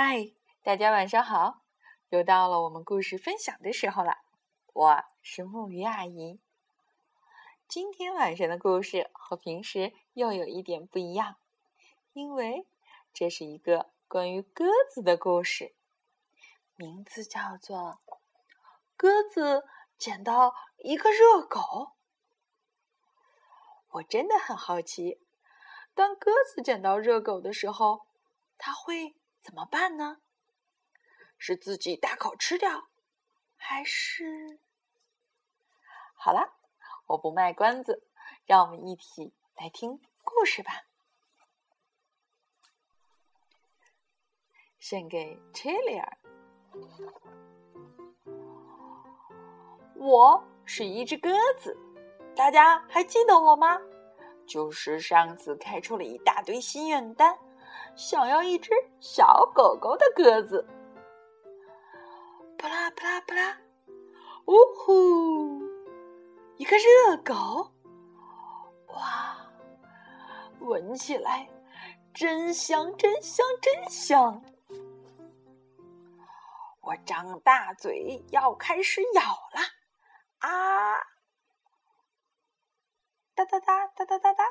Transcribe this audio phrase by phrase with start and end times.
[0.00, 0.30] 嗨，
[0.62, 1.64] 大家晚上好！
[2.10, 4.18] 又到了我们故事分享的时候了。
[4.72, 6.40] 我是木鱼阿姨。
[7.66, 11.38] 今天晚上的故事和平时又有一点不一样，
[12.12, 12.68] 因为
[13.12, 15.74] 这是一个关于鸽子的故事，
[16.76, 17.98] 名字叫做
[18.96, 19.64] 《鸽子
[19.98, 21.58] 捡到一个热狗》。
[23.88, 25.20] 我真的很好奇，
[25.92, 28.06] 当鸽子捡到热狗的时候，
[28.56, 29.16] 它会
[29.48, 30.18] 怎么办呢？
[31.38, 32.88] 是自己大口吃掉，
[33.56, 34.60] 还是……
[36.14, 36.58] 好了。
[37.06, 38.06] 我不卖关子，
[38.44, 40.82] 让我们一起来听故事吧。
[44.78, 46.18] 献给切里尔。
[49.94, 51.74] 我是一只鸽子，
[52.36, 53.80] 大家还记得我吗？
[54.46, 57.38] 就是上次开出了一大堆心愿单，
[57.96, 60.66] 想要一只小狗狗的鸽子。
[62.56, 63.58] 扑啦扑啦扑啦，
[64.46, 65.62] 呜呼！
[66.56, 67.70] 一个热狗，
[68.88, 69.36] 哇，
[70.60, 71.48] 闻起来
[72.12, 74.42] 真香，真香，真香！
[76.80, 79.60] 我张大嘴要开始咬了，
[80.38, 80.96] 啊！
[83.34, 84.44] 哒哒哒哒哒哒哒！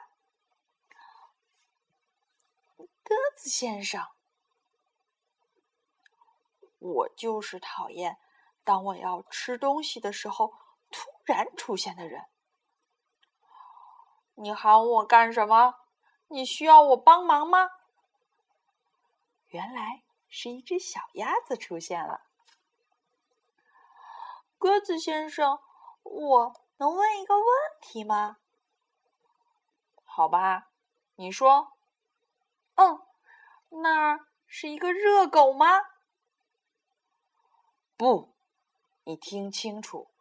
[3.08, 4.06] 鸽子先生，
[6.80, 8.18] 我就是讨厌，
[8.64, 10.54] 当我要吃东西的时候。
[10.90, 12.28] 突然出现的人，
[14.36, 15.76] 你喊我干什么？
[16.30, 17.72] 你需要我帮忙吗？
[19.48, 22.22] 原来是一只小鸭子出现了。
[24.58, 25.60] 鸽子先生，
[26.04, 27.46] 我能问一个问
[27.82, 28.38] 题吗？
[30.06, 30.70] 好吧，
[31.16, 31.77] 你说。
[32.78, 33.02] 嗯，
[33.82, 35.68] 那是一个热狗吗？
[37.98, 38.36] 不，
[39.04, 40.12] 你听清楚。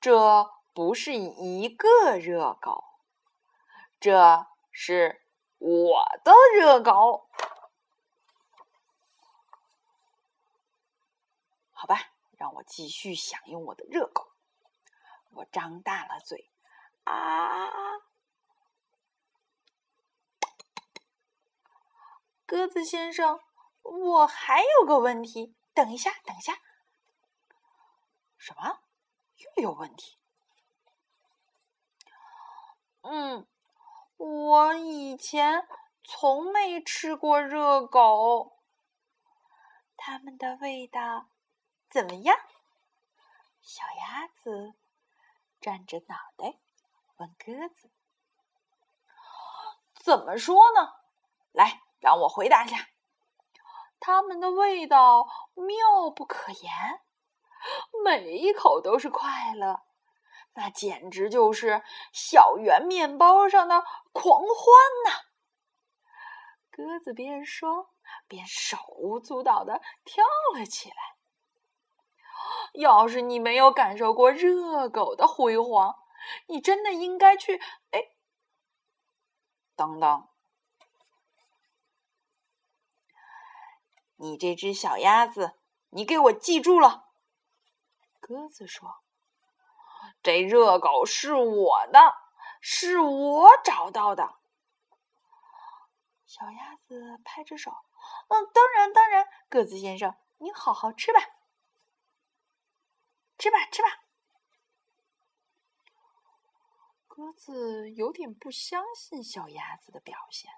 [0.00, 2.84] 这不是一个热狗，
[4.00, 5.22] 这是
[5.58, 7.28] 我的热狗。
[11.72, 14.32] 好吧，让我继续享用我的热狗。
[15.32, 16.50] 我张大了嘴，
[17.04, 17.99] 啊！
[22.50, 23.38] 鸽子先生，
[23.82, 25.54] 我还有个问题。
[25.72, 26.58] 等一下，等一下，
[28.36, 28.80] 什么？
[29.36, 30.18] 又有问题。
[33.02, 33.46] 嗯，
[34.16, 35.68] 我以前
[36.02, 38.58] 从没吃过热狗，
[39.96, 41.28] 它们的味道
[41.88, 42.36] 怎么样？
[43.60, 44.74] 小鸭子
[45.60, 46.58] 转着脑袋
[47.18, 47.92] 问鸽子
[49.94, 50.94] ：“怎么说呢？
[51.52, 52.88] 来，让我回答一下。
[54.00, 57.00] 它们的味道妙不可言。”
[58.02, 59.82] 每一口都是快乐，
[60.54, 64.48] 那简直就是小圆面包上的狂欢
[65.04, 65.28] 呐！
[66.70, 67.90] 鸽子边说
[68.26, 70.24] 边手舞足蹈的跳
[70.54, 70.96] 了起来。
[72.72, 75.94] 要是你没有感受过热狗的辉煌，
[76.46, 77.60] 你真的应该去……
[77.90, 78.00] 哎，
[79.76, 80.29] 等等，
[84.20, 85.56] 你这只小鸭子，
[85.88, 87.08] 你给我记住了。
[88.20, 89.00] 鸽子说
[90.22, 92.14] ：“这热狗是我的，
[92.60, 94.36] 是我找到的。”
[96.26, 97.72] 小鸭子拍着手
[98.28, 101.20] ：“嗯，当然，当然，鸽子先生，你好好吃吧，
[103.38, 103.88] 吃吧，吃吧。”
[107.08, 110.52] 鸽子有点不相信小鸭子的表现，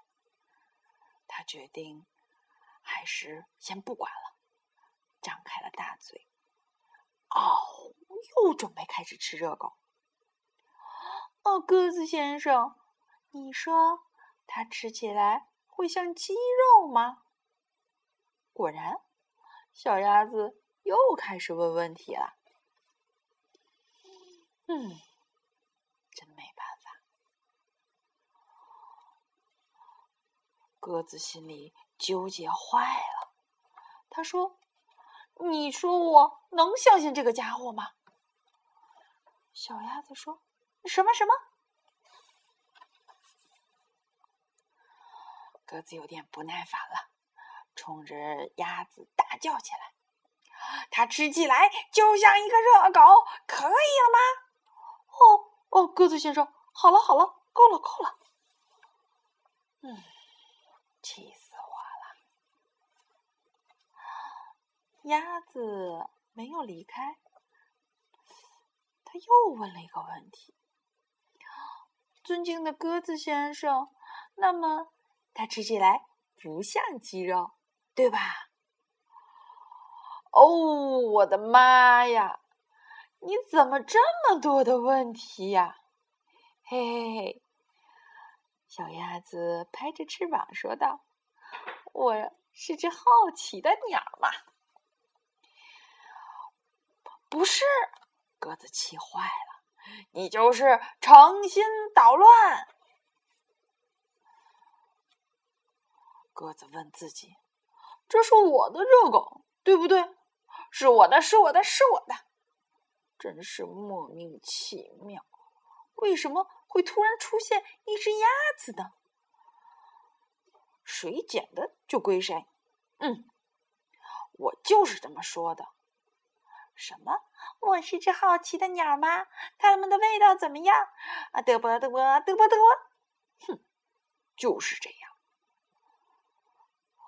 [1.27, 2.05] 他决定
[2.83, 4.37] 还是先不管了，
[5.21, 6.27] 张开了大嘴。
[7.29, 7.95] 哦，
[8.45, 9.77] 又准备开始吃热狗。
[11.41, 12.75] 哦，鸽子先生，
[13.31, 14.05] 你说
[14.45, 17.23] 它吃起来会像鸡肉吗？
[18.51, 19.01] 果然，
[19.73, 22.37] 小鸭子又开始问问题了。
[24.67, 24.89] 嗯，
[26.11, 27.01] 真没办法。
[30.79, 33.33] 鸽子心里纠结坏了。
[34.09, 34.59] 他说。
[35.49, 37.93] 你说我能相信这个家伙吗？
[39.51, 40.43] 小鸭子说
[40.85, 41.33] ：“什么什么？”
[45.65, 47.09] 鸽子有点不耐烦了，
[47.75, 48.15] 冲着
[48.57, 49.95] 鸭子大叫起来
[50.91, 54.19] ：“它吃起来就像一个热狗，可以了吗
[55.17, 58.19] ？”“哦哦，鸽子先生，好了好了，够了够了。”
[59.81, 60.03] 嗯，
[61.01, 62.15] 气死我了！
[65.03, 67.17] 鸭子没有离开，
[69.03, 70.55] 他又问了一个问题
[72.23, 73.89] ：“尊敬的鸽子先生，
[74.35, 74.93] 那么
[75.33, 76.05] 它吃起来
[76.41, 77.51] 不像鸡肉，
[77.93, 78.17] 对吧？”
[80.31, 82.39] 哦，我的妈呀！
[83.19, 83.99] 你怎么这
[84.29, 85.75] 么多的问题呀？
[86.63, 87.43] 嘿嘿嘿，
[88.67, 91.03] 小鸭子拍着翅膀说道
[91.91, 92.13] ：“我
[92.53, 94.29] 是只好奇的鸟嘛。”
[97.33, 97.63] 不是，
[98.37, 99.63] 鸽子气坏了，
[100.11, 101.63] 你就是诚心
[101.95, 102.67] 捣乱。
[106.31, 107.35] 鸽子问自己
[108.07, 110.15] ：“这是我的热狗，对不对？”
[110.69, 112.13] 是我的，是我的，是我的，
[113.17, 115.25] 真是莫名其妙，
[115.95, 118.27] 为什么会突然出现一只鸭
[118.59, 118.93] 子呢？
[120.83, 122.45] 谁捡的就归谁。
[122.99, 123.27] 嗯，
[124.33, 125.65] 我就是这么说的。
[126.75, 127.21] 什么？
[127.59, 129.27] 我是只好奇的鸟吗？
[129.57, 130.87] 它们的味道怎么样？
[131.31, 132.67] 啊，嘚啵嘚啵嘚啵嘚啵。
[133.47, 133.63] 哼，
[134.35, 135.11] 就是这样。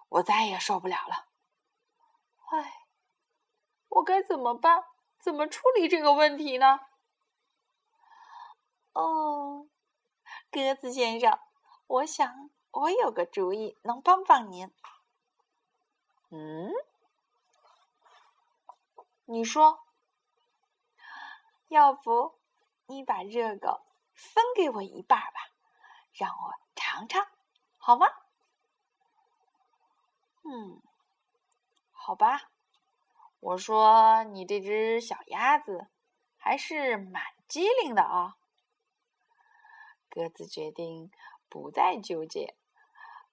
[0.09, 1.27] 我再也受不了了。
[2.51, 2.81] 唉。
[3.89, 4.83] 我该怎么办？
[5.19, 6.81] 怎么处理这个问题呢？
[8.91, 9.69] 哦，
[10.51, 11.39] 鸽子先生，
[11.87, 14.73] 我想我有个主意能帮帮您。
[16.29, 16.71] 嗯，
[19.25, 19.79] 你说，
[21.67, 22.39] 要不
[22.85, 23.81] 你把热狗
[24.13, 25.51] 分给我一半吧，
[26.13, 27.25] 让我尝尝，
[27.77, 28.07] 好吗？
[30.43, 30.81] 嗯，
[31.91, 32.51] 好吧。
[33.39, 35.87] 我说：“你这只小鸭子
[36.37, 38.37] 还是蛮机灵的啊。”
[40.07, 41.11] 鸽子决定
[41.49, 42.55] 不再纠结，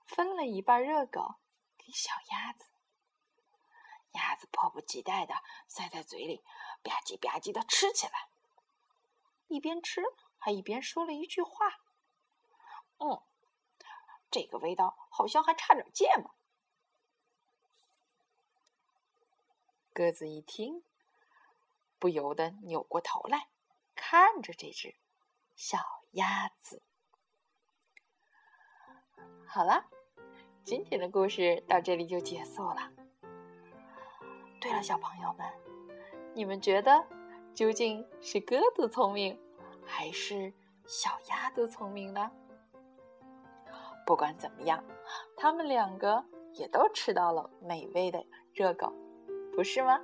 [0.06, 1.36] 分了一半热狗
[1.76, 2.71] 给小鸭子。
[4.12, 5.34] 鸭子迫不及待的
[5.66, 6.42] 塞在嘴里，
[6.82, 8.28] 吧唧吧唧的吃起来，
[9.48, 10.02] 一边吃
[10.38, 11.80] 还一边说了一句话
[12.98, 13.22] ：“嗯，
[14.30, 16.34] 这个味道好像还差点芥末。”
[19.94, 20.84] 鸽子一听，
[21.98, 23.48] 不由得扭过头来，
[23.94, 24.96] 看着这只
[25.54, 25.78] 小
[26.12, 26.82] 鸭子。
[29.46, 29.84] 好了，
[30.64, 32.90] 今天的故事到这里就结束了。
[34.62, 35.44] 对了，小朋友们，
[36.34, 37.04] 你们觉得
[37.52, 39.36] 究竟是鸽子聪明，
[39.84, 40.52] 还是
[40.86, 42.30] 小鸭子聪明呢？
[44.06, 44.82] 不管怎么样，
[45.36, 48.24] 他们两个也都吃到了美味的
[48.54, 48.92] 热狗。
[49.52, 50.00] 不是吗？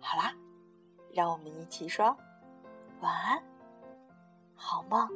[0.00, 0.34] 好啦，
[1.12, 2.16] 让我们一起说
[3.02, 3.44] 晚安，
[4.54, 5.06] 好梦。